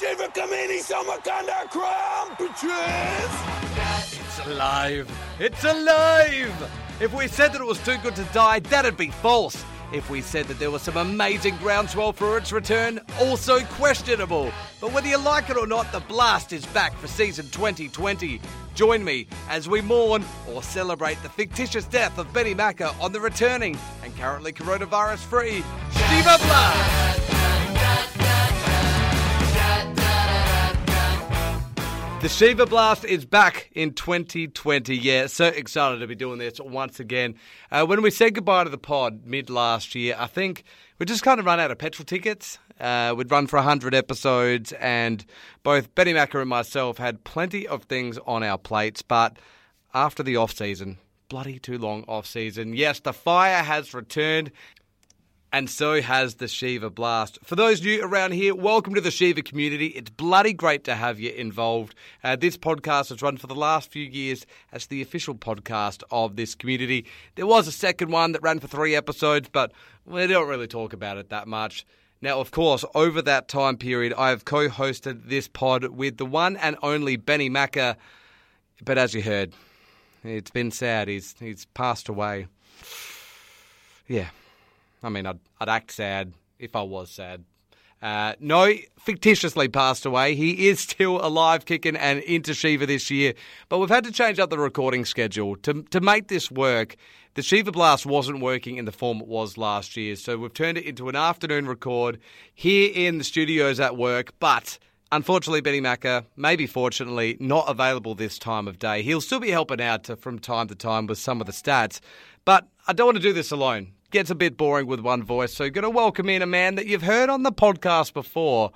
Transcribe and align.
Shiva 0.00 0.28
Kamini 0.28 0.80
Samakanda 0.80 1.68
Crown 1.68 2.34
Patrice! 2.36 4.18
It's 4.18 4.46
alive! 4.46 5.10
It's 5.38 5.62
alive! 5.62 6.72
If 7.00 7.12
we 7.12 7.28
said 7.28 7.52
that 7.52 7.60
it 7.60 7.66
was 7.66 7.84
too 7.84 7.98
good 7.98 8.16
to 8.16 8.24
die, 8.32 8.60
that'd 8.60 8.96
be 8.96 9.10
false. 9.10 9.62
If 9.92 10.08
we 10.08 10.22
said 10.22 10.46
that 10.46 10.58
there 10.58 10.70
was 10.70 10.80
some 10.80 10.96
amazing 10.96 11.58
groundswell 11.58 12.14
for 12.14 12.38
its 12.38 12.50
return, 12.50 13.00
also 13.20 13.60
questionable. 13.60 14.50
But 14.80 14.94
whether 14.94 15.06
you 15.06 15.18
like 15.18 15.50
it 15.50 15.58
or 15.58 15.66
not, 15.66 15.92
the 15.92 16.00
blast 16.00 16.54
is 16.54 16.64
back 16.66 16.96
for 16.96 17.06
season 17.06 17.50
2020. 17.50 18.40
Join 18.74 19.04
me 19.04 19.26
as 19.50 19.68
we 19.68 19.82
mourn 19.82 20.24
or 20.48 20.62
celebrate 20.62 21.22
the 21.22 21.28
fictitious 21.28 21.84
death 21.84 22.16
of 22.16 22.32
Benny 22.32 22.54
Macker 22.54 22.90
on 23.02 23.12
the 23.12 23.20
returning 23.20 23.76
and 24.02 24.16
currently 24.16 24.54
coronavirus 24.54 25.18
free 25.18 25.62
Shiva 25.92 26.38
Blast! 26.38 28.19
The 32.20 32.28
Shiva 32.28 32.66
Blast 32.66 33.06
is 33.06 33.24
back 33.24 33.70
in 33.72 33.94
2020. 33.94 34.94
Yeah, 34.94 35.26
so 35.26 35.46
excited 35.46 36.00
to 36.00 36.06
be 36.06 36.14
doing 36.14 36.38
this 36.38 36.60
once 36.60 37.00
again. 37.00 37.36
Uh, 37.70 37.86
when 37.86 38.02
we 38.02 38.10
said 38.10 38.34
goodbye 38.34 38.64
to 38.64 38.68
the 38.68 38.76
pod 38.76 39.24
mid 39.24 39.48
last 39.48 39.94
year, 39.94 40.14
I 40.18 40.26
think 40.26 40.64
we 40.98 41.06
just 41.06 41.22
kind 41.22 41.40
of 41.40 41.46
run 41.46 41.60
out 41.60 41.70
of 41.70 41.78
petrol 41.78 42.04
tickets. 42.04 42.58
Uh, 42.78 43.14
we'd 43.16 43.30
run 43.30 43.46
for 43.46 43.56
100 43.56 43.94
episodes, 43.94 44.72
and 44.72 45.24
both 45.62 45.94
Benny 45.94 46.12
Macker 46.12 46.42
and 46.42 46.50
myself 46.50 46.98
had 46.98 47.24
plenty 47.24 47.66
of 47.66 47.84
things 47.84 48.18
on 48.26 48.42
our 48.42 48.58
plates. 48.58 49.00
But 49.00 49.38
after 49.94 50.22
the 50.22 50.36
off 50.36 50.52
season, 50.52 50.98
bloody 51.30 51.58
too 51.58 51.78
long 51.78 52.04
off 52.06 52.26
season, 52.26 52.74
yes, 52.74 53.00
the 53.00 53.14
fire 53.14 53.62
has 53.62 53.94
returned. 53.94 54.52
And 55.52 55.68
so 55.68 56.00
has 56.00 56.36
the 56.36 56.46
Shiva 56.46 56.90
Blast. 56.90 57.40
For 57.42 57.56
those 57.56 57.82
new 57.82 58.04
around 58.04 58.34
here, 58.34 58.54
welcome 58.54 58.94
to 58.94 59.00
the 59.00 59.10
Shiva 59.10 59.42
community. 59.42 59.86
It's 59.86 60.08
bloody 60.08 60.52
great 60.52 60.84
to 60.84 60.94
have 60.94 61.18
you 61.18 61.30
involved. 61.32 61.96
Uh, 62.22 62.36
this 62.36 62.56
podcast 62.56 63.08
has 63.08 63.20
run 63.20 63.36
for 63.36 63.48
the 63.48 63.56
last 63.56 63.90
few 63.90 64.04
years 64.04 64.46
as 64.70 64.86
the 64.86 65.02
official 65.02 65.34
podcast 65.34 66.04
of 66.12 66.36
this 66.36 66.54
community. 66.54 67.04
There 67.34 67.48
was 67.48 67.66
a 67.66 67.72
second 67.72 68.12
one 68.12 68.30
that 68.30 68.42
ran 68.42 68.60
for 68.60 68.68
three 68.68 68.94
episodes, 68.94 69.48
but 69.50 69.72
we 70.06 70.24
don't 70.28 70.48
really 70.48 70.68
talk 70.68 70.92
about 70.92 71.16
it 71.16 71.30
that 71.30 71.48
much. 71.48 71.84
Now, 72.22 72.38
of 72.38 72.52
course, 72.52 72.84
over 72.94 73.20
that 73.20 73.48
time 73.48 73.76
period, 73.76 74.14
I 74.16 74.28
have 74.28 74.44
co 74.44 74.68
hosted 74.68 75.26
this 75.26 75.48
pod 75.48 75.84
with 75.86 76.18
the 76.18 76.26
one 76.26 76.58
and 76.58 76.76
only 76.80 77.16
Benny 77.16 77.48
Macker. 77.48 77.96
But 78.84 78.98
as 78.98 79.14
you 79.14 79.22
heard, 79.22 79.52
it's 80.22 80.52
been 80.52 80.70
sad. 80.70 81.08
He's, 81.08 81.34
he's 81.40 81.64
passed 81.74 82.08
away. 82.08 82.46
Yeah. 84.06 84.28
I 85.02 85.08
mean, 85.08 85.26
I'd, 85.26 85.40
I'd 85.60 85.68
act 85.68 85.92
sad 85.92 86.34
if 86.58 86.76
I 86.76 86.82
was 86.82 87.10
sad. 87.10 87.44
Uh, 88.02 88.32
no, 88.40 88.72
fictitiously 88.98 89.68
passed 89.68 90.06
away. 90.06 90.34
He 90.34 90.68
is 90.68 90.80
still 90.80 91.24
alive, 91.24 91.66
kicking 91.66 91.96
and 91.96 92.20
into 92.20 92.54
Shiva 92.54 92.86
this 92.86 93.10
year. 93.10 93.34
But 93.68 93.78
we've 93.78 93.90
had 93.90 94.04
to 94.04 94.12
change 94.12 94.38
up 94.38 94.48
the 94.50 94.58
recording 94.58 95.04
schedule 95.04 95.56
to 95.56 95.82
to 95.82 96.00
make 96.00 96.28
this 96.28 96.50
work. 96.50 96.96
The 97.34 97.42
Shiva 97.42 97.70
Blast 97.70 98.06
wasn't 98.06 98.40
working 98.40 98.76
in 98.76 98.86
the 98.86 98.92
form 98.92 99.20
it 99.20 99.28
was 99.28 99.56
last 99.56 99.96
year, 99.96 100.16
so 100.16 100.36
we've 100.36 100.52
turned 100.52 100.78
it 100.78 100.84
into 100.84 101.08
an 101.08 101.14
afternoon 101.14 101.66
record 101.68 102.18
here 102.54 102.90
in 102.92 103.18
the 103.18 103.24
studios 103.24 103.78
at 103.78 103.96
work. 103.96 104.32
But 104.40 104.78
unfortunately, 105.12 105.60
Benny 105.60 105.80
Macker, 105.80 106.24
maybe 106.36 106.66
fortunately, 106.66 107.36
not 107.38 107.68
available 107.68 108.14
this 108.14 108.38
time 108.38 108.66
of 108.66 108.78
day. 108.78 109.02
He'll 109.02 109.20
still 109.20 109.40
be 109.40 109.50
helping 109.50 109.80
out 109.80 110.04
to, 110.04 110.16
from 110.16 110.38
time 110.38 110.68
to 110.68 110.74
time 110.74 111.06
with 111.06 111.18
some 111.18 111.40
of 111.40 111.46
the 111.46 111.52
stats. 111.52 112.00
But 112.44 112.66
I 112.88 112.94
don't 112.94 113.06
want 113.06 113.16
to 113.18 113.22
do 113.22 113.32
this 113.34 113.52
alone 113.52 113.92
gets 114.10 114.30
a 114.30 114.34
bit 114.34 114.56
boring 114.56 114.86
with 114.86 115.00
one 115.00 115.22
voice, 115.22 115.54
so 115.54 115.70
going 115.70 115.84
to 115.84 115.90
welcome 115.90 116.28
in 116.28 116.42
a 116.42 116.46
man 116.46 116.74
that 116.74 116.86
you've 116.86 117.02
heard 117.02 117.30
on 117.30 117.44
the 117.44 117.52
podcast 117.52 118.12
before 118.12 118.72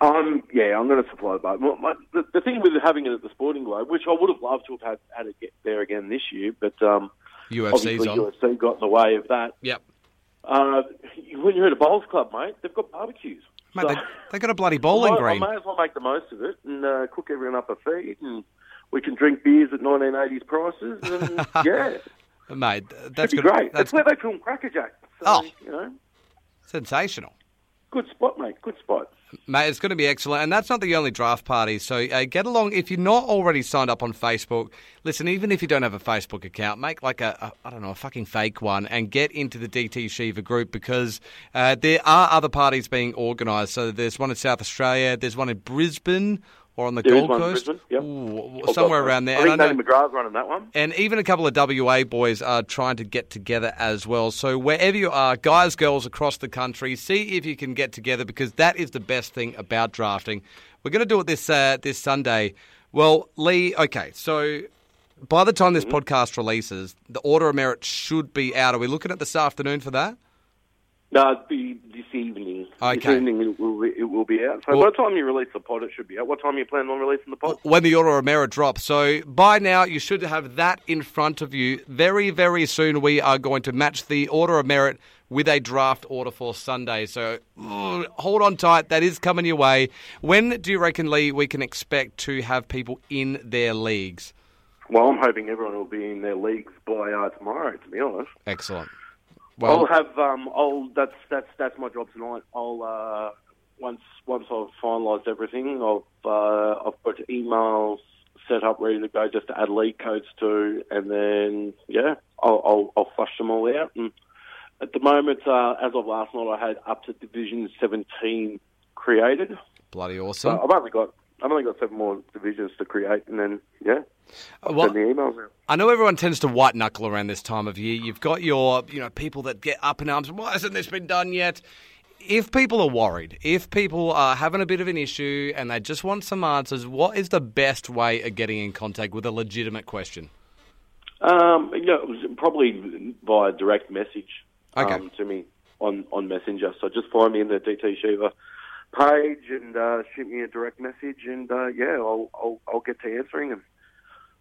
Um, 0.00 0.42
yeah, 0.52 0.78
I'm 0.78 0.88
going 0.88 1.02
to 1.02 1.08
supply 1.10 1.32
the 1.34 1.38
boat. 1.38 1.60
My, 1.60 1.74
my, 1.80 1.94
the, 2.12 2.24
the 2.34 2.40
thing 2.40 2.60
with 2.60 2.72
having 2.82 3.06
it 3.06 3.12
at 3.12 3.22
the 3.22 3.30
Sporting 3.30 3.64
Globe, 3.64 3.88
which 3.88 4.02
I 4.08 4.12
would 4.18 4.28
have 4.30 4.42
loved 4.42 4.64
to 4.66 4.72
have 4.76 4.80
had, 4.82 4.98
had 5.16 5.26
it 5.26 5.36
get 5.40 5.52
there 5.64 5.80
again 5.80 6.08
this 6.08 6.20
year, 6.32 6.52
but 6.58 6.80
um, 6.82 7.10
UFC's 7.50 7.72
obviously 7.72 8.08
on. 8.08 8.18
UFC 8.18 8.58
got 8.58 8.74
in 8.74 8.80
the 8.80 8.86
way 8.88 9.14
of 9.16 9.28
that. 9.28 9.52
Yep. 9.62 9.82
Uh, 10.44 10.82
when 11.36 11.56
you're 11.56 11.66
at 11.66 11.72
a 11.72 11.76
bowls 11.76 12.04
club, 12.10 12.30
mate, 12.32 12.54
they've 12.62 12.74
got 12.74 12.90
barbecues. 12.92 13.42
Mate, 13.74 13.82
So 13.82 13.88
they, 13.88 14.00
they 14.32 14.38
got 14.38 14.50
a 14.50 14.54
bloody 14.54 14.78
bowling 14.78 15.14
I, 15.14 15.18
green. 15.18 15.42
I 15.42 15.50
may 15.50 15.56
as 15.56 15.62
well 15.64 15.76
make 15.76 15.94
the 15.94 16.00
most 16.00 16.30
of 16.32 16.42
it 16.42 16.56
and 16.64 16.84
uh, 16.84 17.06
cook 17.12 17.28
everyone 17.30 17.56
up 17.56 17.70
a 17.70 17.76
feed, 17.76 18.16
and 18.20 18.44
we 18.90 19.00
can 19.00 19.14
drink 19.14 19.42
beers 19.42 19.70
at 19.72 19.80
1980s 19.80 20.46
prices, 20.46 20.98
and 21.02 21.46
yeah, 21.64 21.96
Mate, 22.54 22.84
that's 23.10 23.32
gonna- 23.34 23.42
great. 23.50 23.72
That's 23.72 23.90
That's 23.90 23.92
where 23.92 24.04
they 24.04 24.14
film 24.20 24.38
Crackerjack. 24.40 24.92
So, 25.20 25.24
Oh. 25.26 25.42
you 25.64 25.72
know, 25.72 25.92
sensational. 26.66 27.32
good 27.90 28.06
spot, 28.10 28.38
mate. 28.38 28.56
Good 28.62 28.76
spot. 28.78 29.10
Mate, 29.48 29.68
it's 29.68 29.80
going 29.80 29.90
to 29.90 29.96
be 29.96 30.06
excellent. 30.06 30.44
And 30.44 30.52
that's 30.52 30.70
not 30.70 30.80
the 30.80 30.94
only 30.94 31.10
draft 31.10 31.44
party. 31.44 31.80
So 31.80 31.96
uh, 31.96 32.24
get 32.24 32.46
along. 32.46 32.72
If 32.72 32.90
you're 32.90 33.00
not 33.00 33.24
already 33.24 33.62
signed 33.62 33.90
up 33.90 34.02
on 34.02 34.12
Facebook, 34.12 34.70
listen, 35.02 35.26
even 35.26 35.50
if 35.50 35.62
you 35.62 35.68
don't 35.68 35.82
have 35.82 35.94
a 35.94 35.98
Facebook 35.98 36.44
account, 36.44 36.80
make 36.80 37.02
like 37.02 37.20
a, 37.20 37.36
a 37.40 37.66
I 37.66 37.70
don't 37.70 37.82
know, 37.82 37.90
a 37.90 37.94
fucking 37.94 38.26
fake 38.26 38.62
one 38.62 38.86
and 38.86 39.10
get 39.10 39.32
into 39.32 39.58
the 39.58 39.68
DT 39.68 40.10
Shiva 40.10 40.42
group 40.42 40.70
because 40.70 41.20
uh, 41.54 41.74
there 41.74 42.00
are 42.04 42.30
other 42.30 42.48
parties 42.48 42.86
being 42.86 43.14
organised. 43.14 43.74
So 43.74 43.90
there's 43.90 44.18
one 44.18 44.30
in 44.30 44.36
South 44.36 44.60
Australia, 44.60 45.16
there's 45.16 45.36
one 45.36 45.48
in 45.48 45.58
Brisbane 45.58 46.42
or 46.76 46.86
on 46.86 46.94
the 46.94 47.02
There 47.02 47.12
Gold 47.14 47.30
Coast. 47.40 47.68
Yep. 47.88 48.02
Ooh, 48.02 48.60
Oh, 48.68 48.72
somewhere 48.72 49.02
around 49.02 49.24
there. 49.24 49.38
I 49.38 49.40
And 49.40 49.50
think 49.50 49.60
I 49.62 49.72
know- 49.72 49.82
McGrath's 49.82 50.12
running 50.12 50.32
that 50.34 50.46
one. 50.46 50.68
and 50.74 50.94
even 50.94 51.18
a 51.18 51.24
couple 51.24 51.46
of 51.46 51.54
WA 51.56 52.04
boys 52.04 52.42
are 52.42 52.62
trying 52.62 52.96
to 52.96 53.04
get 53.04 53.30
together 53.30 53.72
as 53.78 54.06
well. 54.06 54.30
So 54.30 54.58
wherever 54.58 54.96
you 54.96 55.10
are, 55.10 55.36
guys, 55.36 55.74
girls 55.76 56.04
across 56.06 56.36
the 56.36 56.48
country, 56.48 56.94
see 56.96 57.36
if 57.36 57.46
you 57.46 57.56
can 57.56 57.72
get 57.74 57.92
together 57.92 58.24
because 58.24 58.52
that 58.52 58.76
is 58.76 58.90
the 58.90 59.00
best 59.00 59.32
thing 59.32 59.54
about 59.56 59.92
drafting. 59.92 60.42
We're 60.82 60.90
going 60.90 61.00
to 61.00 61.06
do 61.06 61.18
it 61.20 61.26
this 61.26 61.48
uh, 61.48 61.78
this 61.80 61.98
Sunday. 61.98 62.54
Well, 62.92 63.28
Lee, 63.36 63.74
okay, 63.76 64.10
so 64.14 64.60
by 65.28 65.44
the 65.44 65.52
time 65.52 65.72
this 65.72 65.84
Mm-hmm. 65.84 65.96
podcast 65.96 66.36
releases, 66.36 66.94
the 67.08 67.20
order 67.20 67.48
of 67.48 67.54
merit 67.54 67.84
should 67.84 68.34
be 68.34 68.54
out. 68.54 68.74
Are 68.74 68.78
we 68.78 68.86
looking 68.86 69.10
at 69.10 69.18
this 69.18 69.34
afternoon 69.34 69.80
for 69.80 69.90
that? 69.92 70.16
No, 71.12 71.32
it'd 71.32 71.48
be 71.48 71.78
this 71.94 72.04
evening. 72.12 72.66
Okay. 72.82 72.98
This 72.98 73.06
evening 73.16 73.40
it 73.40 73.60
will, 73.60 73.80
be, 73.80 73.92
it 73.96 74.04
will 74.04 74.24
be 74.24 74.44
out. 74.44 74.64
So 74.66 74.76
Well- 74.76 74.84
by 74.84 74.90
the 74.90 74.96
time 74.96 75.16
you 75.16 75.24
release 75.24 75.48
the 75.52 75.60
pod, 75.60 75.82
it 75.82 75.90
should 75.94 76.08
be 76.08 76.18
out. 76.18 76.26
What 76.26 76.42
time 76.42 76.56
are 76.56 76.58
you 76.58 76.66
planning 76.66 76.90
on 76.90 76.98
releasing 76.98 77.30
the 77.30 77.36
pod? 77.36 77.58
when 77.62 77.82
the 77.82 77.94
order 77.94 78.18
of 78.18 78.24
merit 78.24 78.50
drops. 78.50 78.82
So 78.82 79.22
by 79.22 79.58
now, 79.58 79.84
you 79.84 80.00
should 80.00 80.22
have 80.22 80.56
that 80.56 80.80
in 80.86 81.02
front 81.02 81.40
of 81.40 81.54
you. 81.54 81.80
Very, 81.86 82.30
very 82.30 82.66
soon, 82.66 83.00
we 83.00 83.20
are 83.20 83.38
going 83.38 83.62
to 83.62 83.72
match 83.72 84.06
the 84.06 84.28
order 84.28 84.58
of 84.58 84.66
merit 84.66 84.98
with 85.28 85.48
a 85.48 85.60
draft 85.60 86.06
order 86.08 86.30
for 86.30 86.54
Sunday. 86.54 87.06
So 87.06 87.38
mm, 87.58 88.06
hold 88.10 88.42
on 88.42 88.56
tight. 88.56 88.88
That 88.88 89.02
is 89.02 89.18
coming 89.18 89.46
your 89.46 89.56
way. 89.56 89.88
When 90.20 90.60
do 90.60 90.70
you 90.70 90.78
reckon, 90.78 91.10
Lee, 91.10 91.32
we 91.32 91.46
can 91.46 91.62
expect 91.62 92.18
to 92.18 92.42
have 92.42 92.68
people 92.68 93.00
in 93.10 93.40
their 93.44 93.74
leagues? 93.74 94.32
Well, 94.88 95.08
I'm 95.08 95.18
hoping 95.18 95.48
everyone 95.48 95.74
will 95.74 95.84
be 95.84 96.10
in 96.10 96.22
their 96.22 96.36
leagues 96.36 96.72
by 96.86 97.12
uh, 97.12 97.30
tomorrow. 97.30 97.76
To 97.76 97.88
be 97.88 97.98
honest, 98.00 98.30
Excellent. 98.46 98.88
I'll 99.62 99.86
have. 99.86 100.18
Um, 100.18 100.48
I'll. 100.54 100.88
That's 100.94 101.14
that's 101.30 101.48
that's 101.58 101.78
my 101.78 101.88
job 101.88 102.08
tonight. 102.12 102.42
I'll. 102.54 102.82
Uh, 102.82 103.30
once 103.78 104.00
once 104.26 104.46
I've 104.50 104.68
finalised 104.82 105.28
everything, 105.28 105.82
I've 105.82 106.26
uh, 106.26 106.80
I've 106.86 107.02
got 107.04 107.16
emails 107.28 107.98
set 108.48 108.62
up 108.62 108.78
ready 108.80 109.00
to 109.00 109.08
go 109.08 109.28
just 109.32 109.48
to 109.48 109.60
add 109.60 109.68
lead 109.68 109.98
codes 109.98 110.26
to, 110.40 110.82
and 110.90 111.10
then 111.10 111.74
yeah, 111.88 112.14
I'll 112.42 112.62
I'll, 112.64 112.92
I'll 112.96 113.10
flush 113.16 113.36
them 113.38 113.50
all 113.50 113.68
out. 113.76 113.92
And 113.96 114.12
at 114.80 114.92
the 114.92 115.00
moment, 115.00 115.40
uh, 115.46 115.74
as 115.82 115.92
of 115.94 116.06
last 116.06 116.34
night, 116.34 116.58
I 116.60 116.68
had 116.68 116.76
up 116.86 117.04
to 117.04 117.12
Division 117.14 117.68
17 117.80 118.60
created. 118.94 119.58
bloody 119.90 120.16
So 120.16 120.26
awesome. 120.26 120.60
I've 120.62 120.70
only 120.70 120.90
got 120.90 121.14
I've 121.42 121.50
only 121.50 121.64
got 121.64 121.78
seven 121.78 121.98
more 121.98 122.18
divisions 122.32 122.70
to 122.78 122.84
create, 122.84 123.24
and 123.28 123.38
then 123.38 123.60
yeah, 123.84 124.00
I'll 124.62 124.74
Well- 124.74 124.86
send 124.92 124.96
the 124.96 125.00
emails 125.14 125.42
out. 125.42 125.52
I 125.68 125.76
know 125.76 125.88
everyone 125.88 126.16
tends 126.16 126.38
to 126.40 126.48
white 126.48 126.74
knuckle 126.74 127.06
around 127.06 127.26
this 127.26 127.42
time 127.42 127.66
of 127.66 127.76
year. 127.76 127.94
You've 127.94 128.20
got 128.20 128.42
your, 128.42 128.82
you 128.88 129.00
know, 129.00 129.10
people 129.10 129.42
that 129.42 129.60
get 129.60 129.78
up 129.82 130.00
in 130.00 130.08
arms. 130.08 130.30
Why 130.30 130.52
hasn't 130.52 130.74
this 130.74 130.86
been 130.86 131.06
done 131.06 131.32
yet? 131.32 131.60
If 132.20 132.50
people 132.52 132.80
are 132.80 132.88
worried, 132.88 133.38
if 133.42 133.68
people 133.70 134.10
are 134.12 134.34
having 134.36 134.60
a 134.60 134.66
bit 134.66 134.80
of 134.80 134.88
an 134.88 134.96
issue 134.96 135.52
and 135.56 135.70
they 135.70 135.80
just 135.80 136.02
want 136.04 136.24
some 136.24 136.42
answers, 136.44 136.86
what 136.86 137.16
is 137.16 137.28
the 137.30 137.40
best 137.40 137.90
way 137.90 138.22
of 138.22 138.34
getting 138.36 138.58
in 138.58 138.72
contact 138.72 139.12
with 139.12 139.26
a 139.26 139.30
legitimate 139.30 139.86
question? 139.86 140.30
Um, 141.20 141.72
yeah, 141.74 141.96
it 141.96 142.08
was 142.08 142.24
probably 142.36 143.14
via 143.24 143.52
direct 143.52 143.90
message 143.90 144.44
Okay. 144.76 144.94
um, 144.94 145.10
to 145.16 145.24
me 145.24 145.44
on, 145.80 146.04
on 146.12 146.28
Messenger. 146.28 146.74
So 146.80 146.88
just 146.88 147.08
find 147.12 147.32
me 147.32 147.40
in 147.40 147.48
the 147.48 147.58
DT 147.60 147.96
Shiva 148.00 148.32
page 148.96 149.50
and 149.50 149.76
uh, 149.76 150.02
shoot 150.14 150.28
me 150.28 150.40
a 150.42 150.48
direct 150.48 150.80
message, 150.80 151.24
and 151.26 151.50
uh, 151.50 151.66
yeah, 151.68 151.96
I'll, 151.96 152.30
I'll 152.34 152.60
I'll 152.68 152.80
get 152.80 153.00
to 153.00 153.18
answering 153.18 153.50
them. 153.50 153.62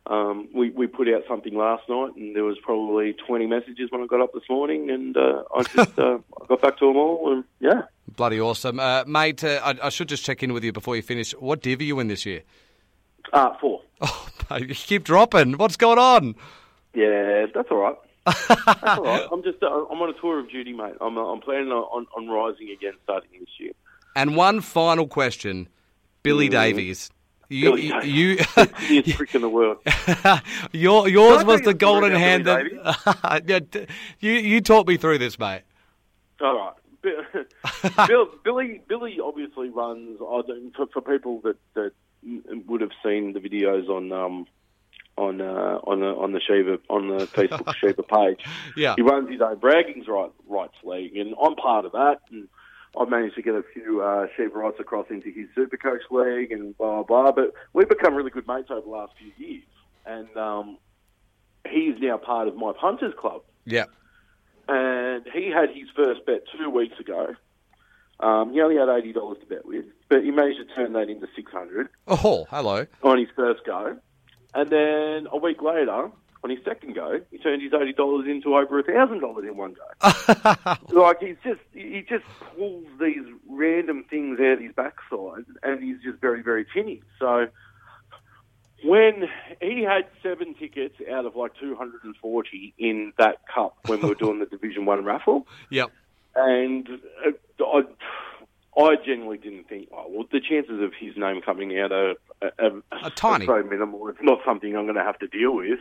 Um, 0.07 0.49
we 0.53 0.69
we 0.69 0.87
put 0.87 1.07
out 1.09 1.23
something 1.27 1.55
last 1.55 1.83
night, 1.89 2.11
and 2.15 2.35
there 2.35 2.43
was 2.43 2.57
probably 2.61 3.13
twenty 3.27 3.47
messages 3.47 3.91
when 3.91 4.01
I 4.01 4.05
got 4.05 4.21
up 4.21 4.33
this 4.33 4.43
morning, 4.49 4.89
and 4.89 5.17
uh, 5.17 5.43
I 5.55 5.63
just 5.75 5.99
uh, 5.99 6.19
I 6.41 6.45
got 6.47 6.61
back 6.61 6.77
to 6.79 6.87
them 6.87 6.97
all, 6.97 7.33
and 7.33 7.43
yeah. 7.59 7.81
Bloody 8.15 8.39
awesome. 8.39 8.79
Uh, 8.79 9.03
mate, 9.05 9.43
uh, 9.43 9.59
I, 9.63 9.87
I 9.87 9.89
should 9.89 10.07
just 10.07 10.23
check 10.23 10.43
in 10.43 10.53
with 10.53 10.63
you 10.63 10.71
before 10.71 10.95
you 10.95 11.01
finish. 11.01 11.31
What 11.33 11.61
div 11.61 11.79
are 11.79 11.83
you 11.83 11.99
in 11.99 12.07
this 12.07 12.25
year? 12.25 12.43
Uh, 13.33 13.53
four. 13.59 13.81
Oh, 14.01 14.27
mate, 14.51 14.67
you 14.69 14.75
keep 14.75 15.03
dropping. 15.03 15.53
What's 15.57 15.77
going 15.77 15.97
on? 15.97 16.35
Yeah, 16.93 17.45
that's 17.53 17.69
all 17.71 17.77
right. 17.77 17.95
That's 18.25 18.83
all 18.83 19.03
right. 19.03 19.27
I'm 19.31 19.43
just 19.43 19.61
uh, 19.61 19.67
I'm 19.67 20.01
on 20.01 20.09
a 20.09 20.19
tour 20.19 20.39
of 20.39 20.49
duty, 20.49 20.73
mate. 20.73 20.95
I'm 20.99 21.15
uh, 21.15 21.31
I'm 21.31 21.41
planning 21.41 21.69
on, 21.69 22.07
on 22.17 22.27
rising 22.27 22.71
again 22.71 22.93
starting 23.03 23.29
this 23.39 23.49
year. 23.59 23.71
And 24.15 24.35
one 24.35 24.61
final 24.61 25.07
question 25.07 25.67
Billy 26.23 26.49
Davies. 26.49 27.09
You, 27.49 27.71
Billy 27.71 27.85
you, 27.87 28.37
Davies. 28.37 29.07
you, 29.07 29.13
prick 29.15 29.35
in 29.35 29.41
the 29.41 29.49
world. 29.49 29.77
your, 30.71 31.07
yours 31.07 31.43
was 31.43 31.61
the 31.61 31.71
you 31.71 31.75
golden 31.75 32.13
hand. 32.13 32.45
That, 32.45 33.89
you, 34.19 34.31
you 34.31 34.61
talk 34.61 34.87
me 34.87 34.97
through 34.97 35.19
this, 35.19 35.37
mate. 35.37 35.61
All 36.41 36.57
right. 36.57 36.73
Bill, 38.07 38.27
Billy, 38.43 38.81
Billy 38.87 39.19
obviously 39.23 39.69
runs. 39.69 40.17
For, 40.17 40.87
for 40.91 41.01
people 41.01 41.41
that, 41.41 41.57
that 41.75 41.91
would 42.65 42.81
have 42.81 42.91
seen 43.03 43.33
the 43.33 43.39
videos 43.39 43.87
on 43.89 44.11
um, 44.11 44.47
on 45.17 45.39
uh, 45.39 45.79
on 45.83 45.99
the 45.99 46.07
on 46.07 46.31
the 46.31 46.41
Shiva 46.41 46.79
on 46.89 47.09
the 47.09 47.25
Facebook 47.27 47.75
Shiva 47.75 48.01
page. 48.01 48.43
Yeah. 48.75 48.95
he 48.97 49.03
runs 49.03 49.29
his 49.29 49.39
own 49.39 49.59
bragging's 49.59 50.07
right 50.07 50.31
rights 50.47 50.75
league, 50.83 51.15
and 51.15 51.35
I'm 51.41 51.55
part 51.55 51.85
of 51.85 51.91
that. 51.91 52.21
And 52.31 52.47
I've 52.99 53.09
managed 53.09 53.35
to 53.35 53.41
get 53.41 53.53
a 53.55 53.63
few 53.73 54.01
uh, 54.01 54.27
Shiva 54.35 54.57
rights 54.57 54.77
across 54.79 55.07
into 55.09 55.29
his 55.29 55.47
Supercoach 55.57 55.99
league, 56.11 56.51
and 56.51 56.77
blah 56.77 57.03
blah. 57.03 57.31
But 57.31 57.53
we've 57.73 57.89
become 57.89 58.15
really 58.15 58.31
good 58.31 58.47
mates 58.47 58.69
over 58.71 58.81
the 58.81 58.89
last 58.89 59.13
few 59.17 59.31
years, 59.47 59.63
and 60.05 60.35
um, 60.37 60.77
he's 61.69 61.95
now 61.99 62.17
part 62.17 62.47
of 62.47 62.55
my 62.55 62.71
punters 62.79 63.13
club 63.19 63.41
Yeah. 63.65 63.85
and 64.67 65.25
he 65.33 65.49
had 65.49 65.69
his 65.69 65.89
first 65.95 66.25
bet 66.25 66.43
two 66.57 66.69
weeks 66.69 66.99
ago. 66.99 67.35
Um, 68.19 68.53
he 68.53 68.61
only 68.61 68.77
had 68.77 68.87
eighty 68.89 69.11
dollars 69.11 69.37
to 69.41 69.45
bet 69.45 69.65
with, 69.65 69.85
but 70.07 70.23
he 70.23 70.31
managed 70.31 70.59
to 70.59 70.75
turn 70.75 70.93
that 70.93 71.09
into 71.09 71.27
600 71.35 71.89
Oh, 72.07 72.45
hello. 72.49 72.85
on 73.03 73.17
his 73.19 73.27
first 73.35 73.65
go. 73.65 73.97
And 74.53 74.69
then 74.69 75.27
a 75.31 75.37
week 75.37 75.61
later, 75.61 76.11
on 76.45 76.51
his 76.51 76.59
second 76.63 76.93
go, 76.93 77.19
he 77.31 77.39
turned 77.39 77.61
his 77.61 77.73
eighty 77.73 77.91
dollars 77.91 78.27
into 78.27 78.55
over 78.55 78.77
a 78.79 78.83
thousand 78.83 79.19
dollars 79.19 79.45
in 79.49 79.57
one 79.57 79.73
go. 79.73 80.75
like 81.01 81.19
he's 81.19 81.35
just 81.43 81.59
he 81.73 82.05
just 82.07 82.23
pulls 82.55 82.85
these 83.01 83.25
random 83.49 84.05
things 84.09 84.39
out 84.39 84.53
of 84.53 84.59
his 84.59 84.71
backside, 84.73 85.45
and 85.63 85.83
he's 85.83 85.97
just 86.03 86.21
very 86.21 86.43
very 86.43 86.63
tinny. 86.71 87.01
So 87.19 87.47
when 88.83 89.27
he 89.59 89.81
had 89.81 90.05
seven 90.21 90.53
tickets 90.53 90.95
out 91.11 91.25
of 91.25 91.35
like 91.35 91.53
two 91.59 91.75
hundred 91.75 92.03
and 92.03 92.15
forty 92.17 92.73
in 92.77 93.11
that 93.17 93.37
cup 93.53 93.75
when 93.87 94.01
we 94.01 94.09
were 94.09 94.15
doing 94.15 94.37
the 94.39 94.45
Division 94.45 94.85
One 94.85 95.03
raffle, 95.03 95.47
Yep. 95.71 95.91
and 96.35 96.87
uh, 97.25 97.63
I, 97.65 97.81
I 98.79 98.95
genuinely 98.97 99.37
didn't 99.39 99.67
think, 99.67 99.87
oh, 99.91 100.05
well, 100.09 100.25
the 100.31 100.41
chances 100.41 100.79
of 100.81 100.91
his 100.99 101.17
name 101.17 101.41
coming 101.41 101.79
out 101.79 101.91
are, 101.91 102.15
are, 102.43 102.51
are, 102.59 102.81
Are 103.03 103.09
tiny. 103.11 103.45
so 103.47 103.63
minimal. 103.63 104.07
It's 104.09 104.19
not 104.21 104.39
something 104.45 104.75
I'm 104.75 104.83
going 104.85 104.95
to 104.97 105.03
have 105.03 105.17
to 105.19 105.27
deal 105.27 105.55
with. 105.55 105.79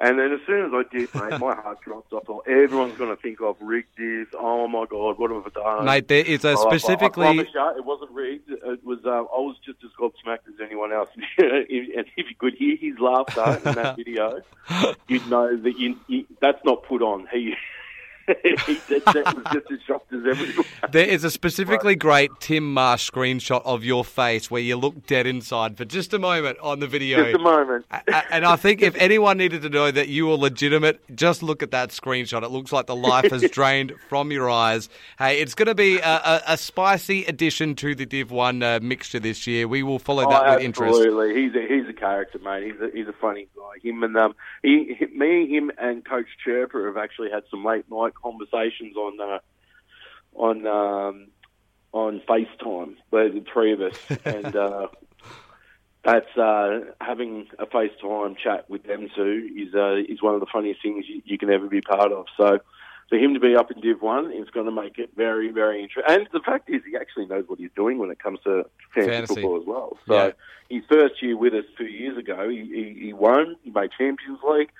And 0.00 0.18
then 0.18 0.32
as 0.32 0.40
soon 0.46 0.66
as 0.66 0.72
I 0.74 0.82
did, 0.94 1.14
mate, 1.14 1.38
my 1.40 1.54
heart 1.62 1.80
dropped. 1.82 2.12
I 2.12 2.18
thought 2.20 2.48
everyone's 2.48 2.98
going 2.98 3.14
to 3.14 3.22
think 3.22 3.40
I've 3.40 3.60
rigged 3.60 3.96
this. 3.96 4.26
Oh 4.36 4.66
my 4.66 4.86
god, 4.86 5.18
what 5.18 5.30
have 5.30 5.46
I 5.46 5.50
done? 5.76 5.84
Mate, 5.84 6.08
there 6.08 6.24
is 6.24 6.44
a 6.44 6.48
Oh, 6.48 6.50
I- 6.50 6.74
I- 6.74 6.76
specifically. 6.76 7.26
I, 7.26 7.34
promise 7.34 7.48
you, 7.54 7.72
it 7.78 7.84
wasn't 7.84 8.10
rigged. 8.10 8.50
It 8.50 8.84
was. 8.84 8.98
Um, 9.04 9.28
I 9.32 9.38
was 9.38 9.56
just 9.64 9.78
as 9.84 9.90
gobsmacked 9.98 10.48
as 10.48 10.54
anyone 10.60 10.92
else. 10.92 11.08
and 11.38 11.66
if 11.68 12.28
you 12.28 12.34
could 12.38 12.54
hear 12.54 12.76
his 12.76 12.98
laughter 12.98 13.60
in 13.68 13.74
that 13.76 13.96
video, 14.04 14.40
you'd 15.08 15.28
know 15.30 15.56
that 15.56 15.78
you, 15.78 15.96
you, 16.08 16.26
that's 16.40 16.62
not 16.64 16.82
put 16.84 17.00
on. 17.00 17.28
He, 17.32 17.54
he 18.42 18.74
that, 18.88 19.02
that 19.06 19.34
was 19.36 19.44
just 19.52 19.70
as 19.70 19.78
shocked 19.86 20.12
as 20.12 20.20
everyone. 20.26 20.64
There 20.90 21.06
is 21.06 21.24
a 21.24 21.30
specifically 21.30 21.96
great 21.96 22.30
Tim 22.40 22.72
Marsh 22.72 23.10
screenshot 23.10 23.62
of 23.64 23.84
your 23.84 24.04
face 24.04 24.50
where 24.50 24.62
you 24.62 24.76
look 24.76 25.06
dead 25.06 25.26
inside 25.26 25.76
for 25.76 25.84
just 25.84 26.14
a 26.14 26.18
moment 26.18 26.58
on 26.60 26.78
the 26.78 26.86
video. 26.86 27.24
Just 27.24 27.36
a 27.36 27.38
moment. 27.38 27.84
And 28.30 28.44
I 28.44 28.56
think 28.56 28.80
if 28.80 28.94
anyone 28.96 29.38
needed 29.38 29.62
to 29.62 29.68
know 29.68 29.90
that 29.90 30.08
you 30.08 30.26
were 30.26 30.36
legitimate, 30.36 31.00
just 31.16 31.42
look 31.42 31.62
at 31.62 31.72
that 31.72 31.88
screenshot. 31.90 32.42
It 32.44 32.50
looks 32.50 32.70
like 32.70 32.86
the 32.86 32.96
life 32.96 33.30
has 33.30 33.42
drained 33.50 33.94
from 34.08 34.30
your 34.30 34.48
eyes. 34.48 34.88
Hey, 35.18 35.40
it's 35.40 35.54
going 35.54 35.66
to 35.66 35.74
be 35.74 35.98
a, 35.98 36.14
a, 36.14 36.42
a 36.48 36.56
spicy 36.56 37.24
addition 37.24 37.74
to 37.76 37.94
the 37.94 38.06
Div 38.06 38.30
1 38.30 38.62
uh, 38.62 38.78
mixture 38.82 39.20
this 39.20 39.46
year. 39.46 39.66
We 39.66 39.82
will 39.82 39.98
follow 39.98 40.28
that 40.28 40.46
oh, 40.46 40.54
with 40.54 40.64
interest. 40.64 40.96
absolutely. 40.96 41.42
He's 41.42 41.54
a 41.54 41.66
he's 41.66 41.83
character, 42.04 42.38
mate. 42.38 42.72
He's 42.72 42.80
a 42.80 42.90
he's 42.94 43.08
a 43.08 43.14
funny 43.20 43.48
guy. 43.56 43.88
Him 43.88 44.02
and 44.02 44.16
um, 44.16 44.34
he, 44.62 44.96
me, 45.14 45.48
him, 45.48 45.70
and 45.78 46.04
Coach 46.04 46.26
Chirper 46.44 46.86
have 46.86 46.96
actually 46.96 47.30
had 47.30 47.44
some 47.50 47.64
late 47.64 47.90
night 47.90 48.14
conversations 48.14 48.96
on 48.96 49.20
uh, 49.20 49.38
on 50.34 50.66
um, 50.66 51.26
on 51.92 52.20
FaceTime. 52.28 52.96
Where 53.10 53.30
the 53.30 53.44
three 53.52 53.72
of 53.72 53.80
us 53.80 53.98
and. 54.24 54.54
Uh, 54.54 54.88
that's 56.04 56.36
uh, 56.36 56.80
having 57.00 57.46
a 57.58 57.64
FaceTime 57.64 58.36
chat 58.36 58.68
with 58.68 58.82
them 58.82 59.08
two 59.16 59.48
is 59.56 59.74
uh, 59.74 59.94
is 60.06 60.22
one 60.22 60.34
of 60.34 60.40
the 60.40 60.46
funniest 60.52 60.82
things 60.82 61.06
you, 61.08 61.22
you 61.24 61.38
can 61.38 61.48
ever 61.48 61.66
be 61.66 61.80
part 61.80 62.12
of. 62.12 62.26
So 62.36 62.58
for 63.14 63.24
him 63.24 63.34
to 63.34 63.38
be 63.40 63.54
up 63.54 63.70
in 63.70 63.80
Div 63.80 64.02
One 64.02 64.32
is 64.32 64.50
going 64.50 64.66
to 64.66 64.72
make 64.72 64.98
it 64.98 65.10
very 65.16 65.52
very 65.52 65.82
interesting. 65.82 66.12
And 66.12 66.28
the 66.32 66.40
fact 66.40 66.68
is, 66.68 66.82
he 66.88 66.96
actually 66.96 67.26
knows 67.26 67.44
what 67.46 67.60
he's 67.60 67.70
doing 67.76 67.98
when 67.98 68.10
it 68.10 68.18
comes 68.18 68.40
to 68.42 68.64
fantasy, 68.92 69.10
Fantasy. 69.12 69.34
football 69.34 69.60
as 69.60 69.66
well. 69.66 69.98
So 70.08 70.14
Yeah. 70.14 70.30
his 70.68 70.82
first 70.90 71.22
year 71.22 71.36
with 71.36 71.54
us 71.54 71.64
two 71.78 71.86
years 71.86 72.18
ago, 72.18 72.48
he, 72.48 72.58
he, 72.98 73.06
he 73.06 73.12
won. 73.12 73.54
He 73.62 73.70
made 73.70 73.90
Champions 73.96 74.40
League. 74.48 74.70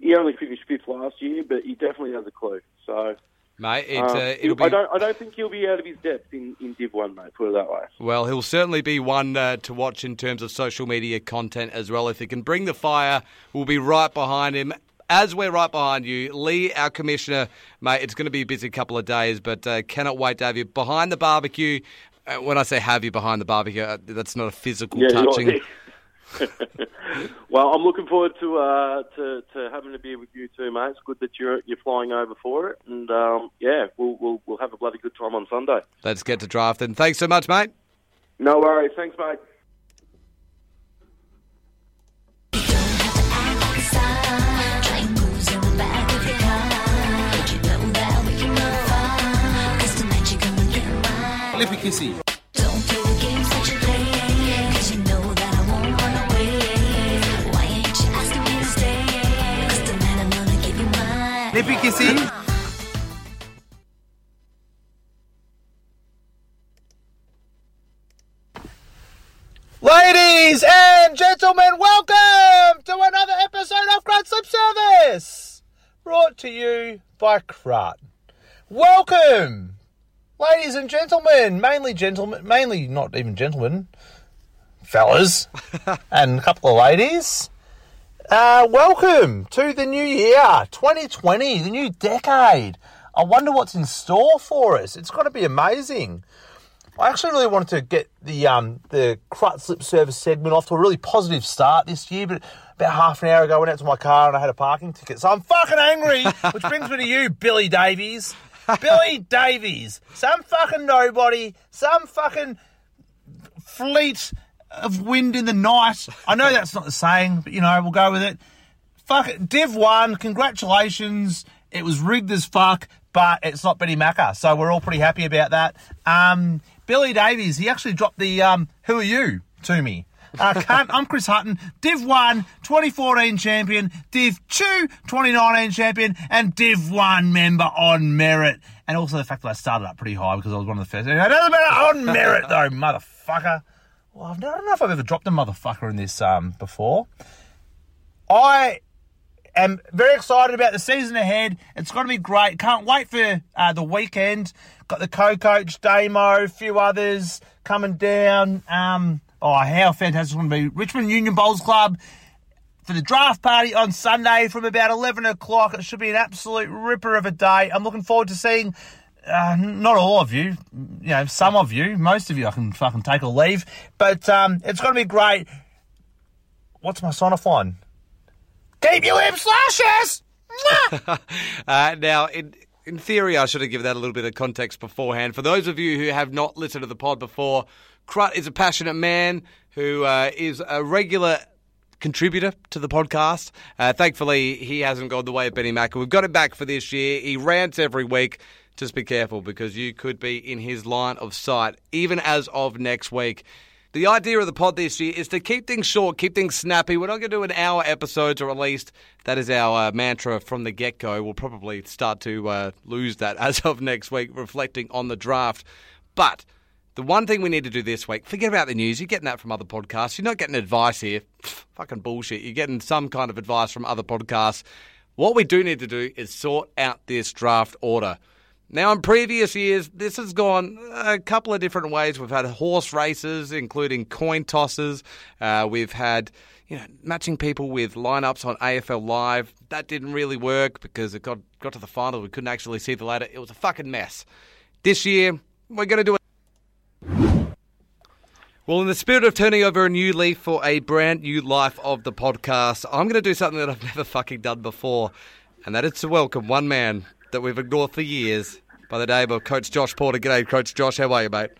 He 0.00 0.16
only 0.16 0.32
finished 0.36 0.62
fifth 0.66 0.88
last 0.88 1.22
year, 1.22 1.44
but 1.48 1.62
he 1.62 1.74
definitely 1.74 2.14
has 2.14 2.26
a 2.26 2.32
clue. 2.32 2.60
So 2.84 3.14
Mate, 3.60 3.84
it, 3.88 3.98
um, 3.98 4.16
uh, 4.16 4.34
it'll 4.40 4.56
be. 4.56 4.64
I 4.64 4.68
don't 4.68 4.90
I 4.92 4.98
don't 4.98 5.16
think 5.16 5.34
he'll 5.36 5.48
be 5.48 5.68
out 5.68 5.78
of 5.78 5.86
his 5.86 5.96
depth 6.02 6.34
in, 6.34 6.56
in 6.60 6.72
Div 6.72 6.92
One, 6.92 7.14
mate. 7.14 7.32
Put 7.34 7.50
it 7.50 7.52
that 7.52 7.70
way. 7.70 7.82
Well, 8.00 8.26
he'll 8.26 8.42
certainly 8.42 8.82
be 8.82 8.98
one 8.98 9.36
uh, 9.36 9.58
to 9.58 9.72
watch 9.72 10.04
in 10.04 10.16
terms 10.16 10.42
of 10.42 10.50
social 10.50 10.88
media 10.88 11.20
content 11.20 11.70
as 11.72 11.92
well. 11.92 12.08
If 12.08 12.18
he 12.18 12.26
can 12.26 12.42
bring 12.42 12.64
the 12.64 12.74
fire, 12.74 13.22
we'll 13.52 13.64
be 13.66 13.78
right 13.78 14.12
behind 14.12 14.56
him. 14.56 14.72
As 15.16 15.32
we're 15.32 15.52
right 15.52 15.70
behind 15.70 16.04
you, 16.04 16.32
Lee, 16.32 16.72
our 16.72 16.90
commissioner, 16.90 17.46
mate, 17.80 18.02
it's 18.02 18.16
going 18.16 18.24
to 18.24 18.32
be 18.32 18.40
a 18.40 18.46
busy 18.46 18.68
couple 18.68 18.98
of 18.98 19.04
days, 19.04 19.38
but 19.38 19.64
uh, 19.64 19.82
cannot 19.82 20.18
wait 20.18 20.38
to 20.38 20.44
have 20.44 20.56
you 20.56 20.64
behind 20.64 21.12
the 21.12 21.16
barbecue. 21.16 21.78
Uh, 22.26 22.38
when 22.38 22.58
I 22.58 22.64
say 22.64 22.80
have 22.80 23.04
you 23.04 23.12
behind 23.12 23.40
the 23.40 23.44
barbecue, 23.44 23.82
uh, 23.82 23.98
that's 24.04 24.34
not 24.34 24.48
a 24.48 24.50
physical 24.50 25.00
Yeah, 25.00 25.10
touching. 25.10 25.60
well, 27.48 27.68
I'm 27.68 27.82
looking 27.82 28.08
forward 28.08 28.32
to, 28.40 28.58
uh, 28.58 29.02
to 29.14 29.44
to 29.52 29.70
having 29.70 29.94
a 29.94 30.00
beer 30.00 30.18
with 30.18 30.30
you 30.32 30.48
too, 30.48 30.72
mate. 30.72 30.88
It's 30.90 30.98
good 31.06 31.20
that 31.20 31.38
you're 31.38 31.60
you're 31.64 31.78
flying 31.84 32.10
over 32.10 32.34
for 32.42 32.70
it, 32.70 32.80
and 32.88 33.08
um, 33.08 33.50
yeah, 33.60 33.86
we'll, 33.96 34.18
we'll 34.20 34.42
we'll 34.46 34.58
have 34.58 34.72
a 34.72 34.76
bloody 34.76 34.98
good 34.98 35.14
time 35.16 35.36
on 35.36 35.46
Sunday. 35.48 35.78
Let's 36.02 36.24
get 36.24 36.40
to 36.40 36.48
drafting. 36.48 36.96
Thanks 36.96 37.20
so 37.20 37.28
much, 37.28 37.46
mate. 37.46 37.70
No 38.40 38.58
worries, 38.58 38.90
thanks, 38.96 39.16
mate. 39.16 39.38
Kissy. 51.84 52.18
Ladies 69.82 70.64
and 70.66 71.14
gentlemen, 71.18 71.66
welcome 71.78 72.82
to 72.84 72.94
another 72.98 73.34
episode 73.42 73.76
of 73.94 74.02
Crud 74.04 74.26
Sleep 74.26 74.46
Service, 74.46 75.62
brought 76.02 76.38
to 76.38 76.48
you 76.48 77.02
by 77.18 77.40
Crut. 77.40 78.00
Welcome, 78.70 79.73
ladies 80.38 80.74
and 80.74 80.90
gentlemen, 80.90 81.60
mainly 81.60 81.94
gentlemen, 81.94 82.46
mainly 82.46 82.88
not 82.88 83.16
even 83.16 83.36
gentlemen, 83.36 83.86
fellas, 84.82 85.48
and 86.10 86.38
a 86.38 86.42
couple 86.42 86.70
of 86.70 86.76
ladies. 86.76 87.50
Uh, 88.30 88.66
welcome 88.70 89.44
to 89.46 89.72
the 89.72 89.86
new 89.86 90.02
year, 90.02 90.66
2020, 90.70 91.62
the 91.62 91.70
new 91.70 91.90
decade. 91.90 92.78
I 93.16 93.22
wonder 93.22 93.52
what's 93.52 93.74
in 93.74 93.84
store 93.84 94.38
for 94.40 94.76
us. 94.76 94.96
It's 94.96 95.10
going 95.10 95.26
to 95.26 95.30
be 95.30 95.44
amazing. 95.44 96.24
I 96.98 97.10
actually 97.10 97.32
really 97.32 97.46
wanted 97.48 97.68
to 97.68 97.80
get 97.82 98.08
the 98.22 98.46
um, 98.46 98.80
the 98.90 99.18
crut 99.28 99.60
slip 99.60 99.82
service 99.82 100.16
segment 100.16 100.54
off 100.54 100.66
to 100.66 100.74
a 100.74 100.78
really 100.78 100.96
positive 100.96 101.44
start 101.44 101.86
this 101.86 102.10
year, 102.10 102.26
but 102.26 102.42
about 102.76 102.92
half 102.92 103.22
an 103.22 103.28
hour 103.28 103.44
ago 103.44 103.56
I 103.56 103.58
went 103.58 103.70
out 103.70 103.78
to 103.78 103.84
my 103.84 103.96
car 103.96 104.28
and 104.28 104.36
I 104.36 104.40
had 104.40 104.50
a 104.50 104.54
parking 104.54 104.92
ticket, 104.92 105.20
so 105.20 105.28
I'm 105.28 105.40
fucking 105.40 105.78
angry. 105.78 106.24
which 106.52 106.62
brings 106.62 106.90
me 106.90 106.96
to 106.96 107.06
you, 107.06 107.30
Billy 107.30 107.68
Davies. 107.68 108.34
Billy 108.80 109.18
Davies, 109.18 110.00
some 110.14 110.42
fucking 110.42 110.86
nobody, 110.86 111.54
some 111.70 112.06
fucking 112.06 112.58
fleet 113.64 114.32
of 114.70 115.02
wind 115.02 115.36
in 115.36 115.44
the 115.44 115.52
night. 115.52 116.08
I 116.26 116.34
know 116.34 116.50
that's 116.50 116.74
not 116.74 116.84
the 116.84 116.92
saying, 116.92 117.40
but 117.42 117.52
you 117.52 117.60
know 117.60 117.80
we'll 117.82 117.90
go 117.90 118.12
with 118.12 118.22
it. 118.22 118.38
Fuck 119.04 119.28
it, 119.28 119.48
Div 119.48 119.74
one, 119.74 120.16
congratulations. 120.16 121.44
It 121.70 121.84
was 121.84 122.00
rigged 122.00 122.30
as 122.30 122.44
fuck, 122.44 122.88
but 123.12 123.40
it's 123.42 123.64
not 123.64 123.78
Benny 123.78 123.96
Macca, 123.96 124.36
so 124.36 124.54
we're 124.56 124.70
all 124.70 124.80
pretty 124.80 125.00
happy 125.00 125.24
about 125.24 125.50
that. 125.50 125.76
Um, 126.06 126.60
Billy 126.86 127.12
Davies, 127.12 127.56
he 127.56 127.68
actually 127.68 127.94
dropped 127.94 128.18
the 128.18 128.42
um, 128.42 128.68
"Who 128.84 128.98
are 128.98 129.02
you?" 129.02 129.42
to 129.64 129.82
me. 129.82 130.06
Uh, 130.38 130.52
cunt, 130.54 130.86
I'm 130.90 131.06
Chris 131.06 131.26
Hutton, 131.26 131.58
Div 131.80 132.04
1 132.04 132.44
2014 132.64 133.36
champion, 133.36 133.92
Div 134.10 134.40
2 134.48 134.88
2019 135.06 135.70
champion, 135.70 136.16
and 136.28 136.54
Div 136.54 136.90
1 136.90 137.32
member 137.32 137.64
on 137.64 138.16
merit. 138.16 138.58
And 138.88 138.96
also 138.96 139.16
the 139.16 139.24
fact 139.24 139.42
that 139.42 139.48
I 139.48 139.52
started 139.52 139.86
up 139.86 139.96
pretty 139.96 140.14
high 140.14 140.34
because 140.34 140.52
I 140.52 140.56
was 140.56 140.66
one 140.66 140.78
of 140.78 140.84
the 140.84 140.90
first. 140.90 141.08
It 141.08 141.14
doesn't 141.14 141.54
on 141.54 142.04
merit 142.04 142.48
though, 142.48 142.68
motherfucker. 142.68 143.62
Well, 144.12 144.26
I've, 144.26 144.38
I 144.38 144.40
don't 144.40 144.66
know 144.66 144.72
if 144.72 144.82
I've 144.82 144.90
ever 144.90 145.02
dropped 145.04 145.26
a 145.28 145.30
motherfucker 145.30 145.88
in 145.88 145.96
this 145.96 146.20
um, 146.20 146.54
before. 146.58 147.06
I 148.28 148.80
am 149.54 149.80
very 149.92 150.14
excited 150.14 150.54
about 150.54 150.72
the 150.72 150.80
season 150.80 151.14
ahead. 151.14 151.58
It's 151.76 151.92
going 151.92 152.06
to 152.06 152.08
be 152.08 152.18
great. 152.18 152.58
Can't 152.58 152.86
wait 152.86 153.08
for 153.08 153.42
uh, 153.56 153.72
the 153.72 153.84
weekend. 153.84 154.52
Got 154.88 154.98
the 154.98 155.08
co-coach 155.08 155.80
Damo, 155.80 156.44
a 156.44 156.48
few 156.48 156.78
others 156.78 157.40
coming 157.62 157.94
down. 157.94 158.62
Um, 158.68 159.20
oh, 159.44 159.52
how 159.52 159.92
fantastic 159.92 160.22
it's 160.22 160.34
going 160.34 160.50
to 160.50 160.56
be! 160.56 160.68
Richmond 160.74 161.10
Union 161.10 161.34
Bowls 161.34 161.60
Club 161.60 161.98
for 162.84 162.94
the 162.94 163.02
draft 163.02 163.42
party 163.42 163.74
on 163.74 163.92
Sunday 163.92 164.48
from 164.48 164.64
about 164.64 164.90
eleven 164.90 165.26
o'clock. 165.26 165.74
It 165.74 165.84
should 165.84 166.00
be 166.00 166.10
an 166.10 166.16
absolute 166.16 166.68
ripper 166.70 167.14
of 167.14 167.26
a 167.26 167.30
day. 167.30 167.70
I'm 167.72 167.84
looking 167.84 168.02
forward 168.02 168.28
to 168.28 168.34
seeing. 168.34 168.74
Uh, 169.26 169.56
not 169.58 169.96
all 169.96 170.20
of 170.20 170.34
you, 170.34 170.54
you 171.00 171.08
know, 171.08 171.24
some 171.24 171.56
of 171.56 171.72
you, 171.72 171.96
most 171.96 172.30
of 172.30 172.36
you, 172.36 172.46
I 172.46 172.50
can 172.50 172.72
fucking 172.74 173.00
take 173.00 173.22
or 173.22 173.32
leave, 173.32 173.64
but 173.96 174.28
um, 174.28 174.60
it's 174.62 174.82
going 174.82 174.94
to 174.94 175.00
be 175.00 175.06
great. 175.06 175.48
What's 176.82 177.02
my 177.02 177.10
sign 177.10 177.32
off 177.32 177.46
line? 177.46 177.76
Keep 178.82 179.02
your 179.02 179.14
lip 179.14 179.34
slashes! 179.36 180.22
Mwah! 180.50 181.18
Uh, 181.66 181.96
now, 181.98 182.26
in, 182.26 182.54
in 182.84 182.98
theory, 182.98 183.38
I 183.38 183.46
should 183.46 183.62
have 183.62 183.70
given 183.70 183.84
that 183.84 183.96
a 183.96 183.98
little 183.98 184.12
bit 184.12 184.26
of 184.26 184.34
context 184.34 184.78
beforehand. 184.78 185.34
For 185.34 185.40
those 185.40 185.68
of 185.68 185.78
you 185.78 185.96
who 185.96 186.08
have 186.08 186.34
not 186.34 186.58
listened 186.58 186.82
to 186.82 186.86
the 186.86 186.94
pod 186.94 187.18
before, 187.18 187.64
Crut 188.06 188.36
is 188.36 188.46
a 188.46 188.52
passionate 188.52 188.94
man 188.94 189.42
who 189.70 190.04
uh, 190.04 190.30
is 190.36 190.62
a 190.66 190.84
regular 190.84 191.38
contributor 192.00 192.52
to 192.70 192.78
the 192.78 192.88
podcast. 192.88 193.50
Uh, 193.78 193.92
thankfully, 193.92 194.56
he 194.56 194.80
hasn't 194.80 195.10
gone 195.10 195.24
the 195.24 195.32
way 195.32 195.46
of 195.46 195.54
Benny 195.54 195.72
Macker. 195.72 195.98
We've 195.98 196.08
got 196.08 196.24
him 196.24 196.32
back 196.32 196.54
for 196.54 196.64
this 196.64 196.92
year. 196.92 197.20
He 197.20 197.36
rants 197.36 197.78
every 197.78 198.04
week. 198.04 198.40
Just 198.76 198.94
be 198.94 199.04
careful 199.04 199.40
because 199.40 199.76
you 199.76 199.94
could 199.94 200.18
be 200.18 200.36
in 200.36 200.58
his 200.58 200.84
line 200.84 201.16
of 201.16 201.34
sight, 201.34 201.76
even 201.92 202.20
as 202.20 202.48
of 202.48 202.78
next 202.78 203.12
week. 203.12 203.44
The 203.92 204.08
idea 204.08 204.40
of 204.40 204.46
the 204.46 204.52
pod 204.52 204.74
this 204.74 204.98
year 204.98 205.12
is 205.16 205.28
to 205.28 205.38
keep 205.38 205.68
things 205.68 205.86
short, 205.86 206.18
keep 206.18 206.34
things 206.34 206.56
snappy. 206.56 206.96
We're 206.96 207.06
not 207.06 207.18
going 207.20 207.30
to 207.30 207.36
do 207.36 207.42
an 207.44 207.52
hour 207.52 207.84
episodes, 207.86 208.42
or 208.42 208.50
at 208.50 208.56
least 208.56 208.90
that 209.22 209.38
is 209.38 209.48
our 209.48 209.88
uh, 209.88 209.92
mantra 209.92 210.40
from 210.40 210.64
the 210.64 210.72
get 210.72 210.98
go. 210.98 211.22
We'll 211.22 211.32
probably 211.32 211.82
start 211.84 212.18
to 212.22 212.48
uh, 212.48 212.70
lose 212.84 213.16
that 213.16 213.36
as 213.38 213.60
of 213.60 213.80
next 213.80 214.10
week, 214.10 214.30
reflecting 214.34 214.88
on 214.90 215.06
the 215.06 215.14
draft. 215.14 215.64
But 216.16 216.44
the 216.94 217.02
one 217.02 217.26
thing 217.26 217.42
we 217.42 217.48
need 217.48 217.64
to 217.64 217.70
do 217.70 217.82
this 217.82 218.06
week, 218.06 218.24
forget 218.24 218.48
about 218.48 218.68
the 218.68 218.74
news. 218.74 219.00
You're 219.00 219.06
getting 219.06 219.24
that 219.26 219.40
from 219.40 219.50
other 219.50 219.64
podcasts. 219.64 220.16
You're 220.16 220.24
not 220.24 220.36
getting 220.36 220.54
advice 220.54 221.00
here. 221.00 221.22
Fucking 221.74 222.00
bullshit. 222.00 222.42
You're 222.42 222.52
getting 222.52 222.80
some 222.80 223.08
kind 223.08 223.30
of 223.30 223.38
advice 223.38 223.72
from 223.72 223.84
other 223.84 224.02
podcasts. 224.02 224.62
What 225.16 225.34
we 225.34 225.44
do 225.44 225.64
need 225.64 225.80
to 225.80 225.86
do 225.86 226.10
is 226.16 226.32
sort 226.32 226.70
out 226.78 227.00
this 227.06 227.32
draft 227.32 227.76
order. 227.80 228.18
Now, 228.70 228.90
in 228.92 229.02
previous 229.02 229.54
years, 229.54 229.90
this 229.94 230.16
has 230.16 230.32
gone 230.32 230.78
a 230.92 231.18
couple 231.18 231.54
of 231.54 231.60
different 231.60 231.90
ways. 231.90 232.18
We've 232.18 232.30
had 232.30 232.46
horse 232.46 232.92
races, 232.92 233.52
including 233.52 234.06
coin 234.06 234.44
tosses. 234.44 235.04
Uh, 235.40 235.68
we've 235.70 235.92
had 235.92 236.30
you 236.68 236.78
know 236.78 236.86
matching 237.02 237.36
people 237.36 237.70
with 237.70 237.94
lineups 237.94 238.44
on 238.44 238.56
AFL 238.56 239.06
Live. 239.06 239.54
That 239.68 239.86
didn't 239.86 240.12
really 240.12 240.36
work 240.36 240.80
because 240.80 241.14
it 241.14 241.22
got 241.22 241.38
got 241.60 241.74
to 241.74 241.78
the 241.78 241.86
final. 241.86 242.20
We 242.20 242.28
couldn't 242.28 242.48
actually 242.48 242.78
see 242.78 242.94
the 242.94 243.04
ladder. 243.04 243.28
It 243.32 243.38
was 243.38 243.50
a 243.50 243.54
fucking 243.54 243.90
mess. 243.90 244.24
This 244.82 245.04
year, 245.04 245.38
we're 245.68 245.86
going 245.86 245.98
to 245.98 246.04
do 246.04 246.14
it. 246.16 246.23
Well, 248.66 248.80
in 248.80 248.86
the 248.86 248.94
spirit 248.94 249.24
of 249.24 249.34
turning 249.34 249.62
over 249.62 249.84
a 249.84 249.90
new 249.90 250.14
leaf 250.14 250.38
for 250.38 250.64
a 250.64 250.78
brand 250.78 251.20
new 251.20 251.42
life 251.42 251.78
of 251.80 252.02
the 252.02 252.14
podcast, 252.14 252.86
I'm 252.90 253.02
going 253.02 253.12
to 253.12 253.20
do 253.20 253.34
something 253.34 253.58
that 253.58 253.68
I've 253.68 253.82
never 253.82 254.04
fucking 254.04 254.40
done 254.40 254.62
before, 254.62 255.10
and 255.66 255.74
that 255.74 255.84
is 255.84 256.00
to 256.00 256.08
welcome 256.08 256.48
one 256.48 256.66
man 256.66 257.04
that 257.32 257.42
we've 257.42 257.58
ignored 257.58 257.92
for 257.92 258.00
years 258.00 258.62
by 258.88 258.96
the 258.96 259.06
name 259.06 259.30
of 259.32 259.44
Coach 259.44 259.70
Josh 259.70 259.94
Porter. 259.94 260.18
G'day, 260.18 260.48
Coach 260.48 260.74
Josh. 260.74 260.96
How 260.96 261.12
are 261.12 261.24
you, 261.24 261.28
mate? 261.28 261.50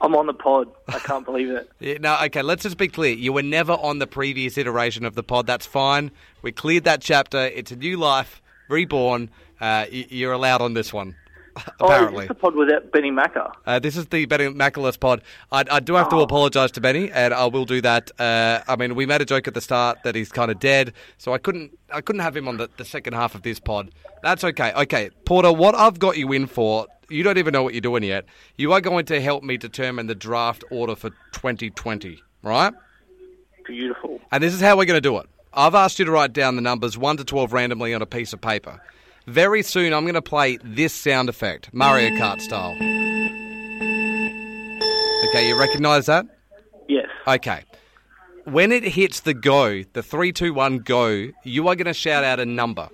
I'm 0.00 0.14
on 0.14 0.28
the 0.28 0.32
pod. 0.32 0.70
I 0.86 1.00
can't 1.00 1.24
believe 1.24 1.50
it. 1.50 1.68
Yeah, 1.80 1.98
no, 1.98 2.16
okay, 2.26 2.42
let's 2.42 2.62
just 2.62 2.76
be 2.78 2.86
clear. 2.86 3.16
You 3.16 3.32
were 3.32 3.42
never 3.42 3.72
on 3.72 3.98
the 3.98 4.06
previous 4.06 4.56
iteration 4.56 5.04
of 5.04 5.16
the 5.16 5.24
pod. 5.24 5.48
That's 5.48 5.66
fine. 5.66 6.12
We 6.42 6.52
cleared 6.52 6.84
that 6.84 7.00
chapter. 7.00 7.46
It's 7.46 7.72
a 7.72 7.76
new 7.76 7.96
life, 7.96 8.40
reborn. 8.68 9.28
Uh, 9.60 9.86
you're 9.90 10.32
allowed 10.32 10.62
on 10.62 10.74
this 10.74 10.92
one, 10.92 11.16
apparently. 11.80 12.24
is 12.24 12.28
this 12.28 12.28
the 12.28 12.34
pod 12.34 12.54
without 12.54 12.92
Benny 12.92 13.10
Macker? 13.10 13.50
Uh, 13.66 13.78
this 13.78 13.96
is 13.96 14.06
the 14.06 14.26
Benny 14.26 14.46
Maculus 14.46 14.98
pod. 14.98 15.22
I, 15.52 15.64
I 15.70 15.80
do 15.80 15.94
have 15.94 16.08
to 16.10 16.20
apologise 16.20 16.70
to 16.72 16.80
Benny, 16.80 17.10
and 17.10 17.32
I 17.34 17.46
will 17.46 17.64
do 17.64 17.80
that. 17.80 18.10
Uh, 18.18 18.60
I 18.66 18.76
mean, 18.76 18.94
we 18.94 19.06
made 19.06 19.20
a 19.20 19.24
joke 19.24 19.48
at 19.48 19.54
the 19.54 19.60
start 19.60 19.98
that 20.04 20.14
he's 20.14 20.30
kind 20.30 20.50
of 20.50 20.58
dead, 20.60 20.92
so 21.18 21.32
I 21.32 21.38
couldn't 21.38 21.78
I 21.92 22.00
couldn't 22.00 22.22
have 22.22 22.36
him 22.36 22.48
on 22.48 22.56
the, 22.56 22.68
the 22.76 22.84
second 22.84 23.14
half 23.14 23.34
of 23.34 23.42
this 23.42 23.60
pod. 23.60 23.90
That's 24.22 24.44
okay. 24.44 24.72
Okay, 24.72 25.10
Porter, 25.24 25.52
what 25.52 25.74
I've 25.74 25.98
got 25.98 26.16
you 26.16 26.32
in 26.32 26.46
for, 26.46 26.86
you 27.08 27.22
don't 27.22 27.38
even 27.38 27.52
know 27.52 27.62
what 27.62 27.74
you're 27.74 27.80
doing 27.80 28.02
yet. 28.02 28.24
You 28.56 28.72
are 28.72 28.80
going 28.80 29.06
to 29.06 29.20
help 29.20 29.42
me 29.42 29.56
determine 29.56 30.06
the 30.06 30.14
draft 30.14 30.64
order 30.70 30.96
for 30.96 31.10
2020, 31.32 32.22
right? 32.42 32.72
Beautiful. 33.66 34.20
And 34.32 34.42
this 34.42 34.54
is 34.54 34.60
how 34.60 34.76
we're 34.76 34.84
going 34.86 34.96
to 34.96 35.00
do 35.00 35.18
it. 35.18 35.26
I've 35.52 35.74
asked 35.74 35.98
you 35.98 36.04
to 36.04 36.10
write 36.10 36.32
down 36.32 36.56
the 36.56 36.62
numbers 36.62 36.98
1 36.98 37.18
to 37.18 37.24
12 37.24 37.52
randomly 37.52 37.94
on 37.94 38.02
a 38.02 38.06
piece 38.06 38.32
of 38.32 38.40
paper. 38.40 38.80
Very 39.26 39.62
soon, 39.62 39.94
I'm 39.94 40.04
going 40.04 40.14
to 40.14 40.22
play 40.22 40.58
this 40.62 40.92
sound 40.92 41.28
effect, 41.28 41.72
Mario 41.72 42.10
Kart 42.10 42.40
style. 42.40 42.74
Okay, 45.28 45.48
you 45.48 45.58
recognise 45.58 46.06
that? 46.06 46.26
Yes. 46.88 47.08
Okay. 47.26 47.62
When 48.44 48.70
it 48.70 48.84
hits 48.84 49.20
the 49.20 49.32
go, 49.32 49.82
the 49.94 50.02
three, 50.02 50.30
two, 50.30 50.52
one, 50.52 50.78
go, 50.78 51.30
you 51.42 51.68
are 51.68 51.74
going 51.74 51.86
to 51.86 51.94
shout 51.94 52.22
out 52.22 52.38
a 52.38 52.44
number, 52.44 52.90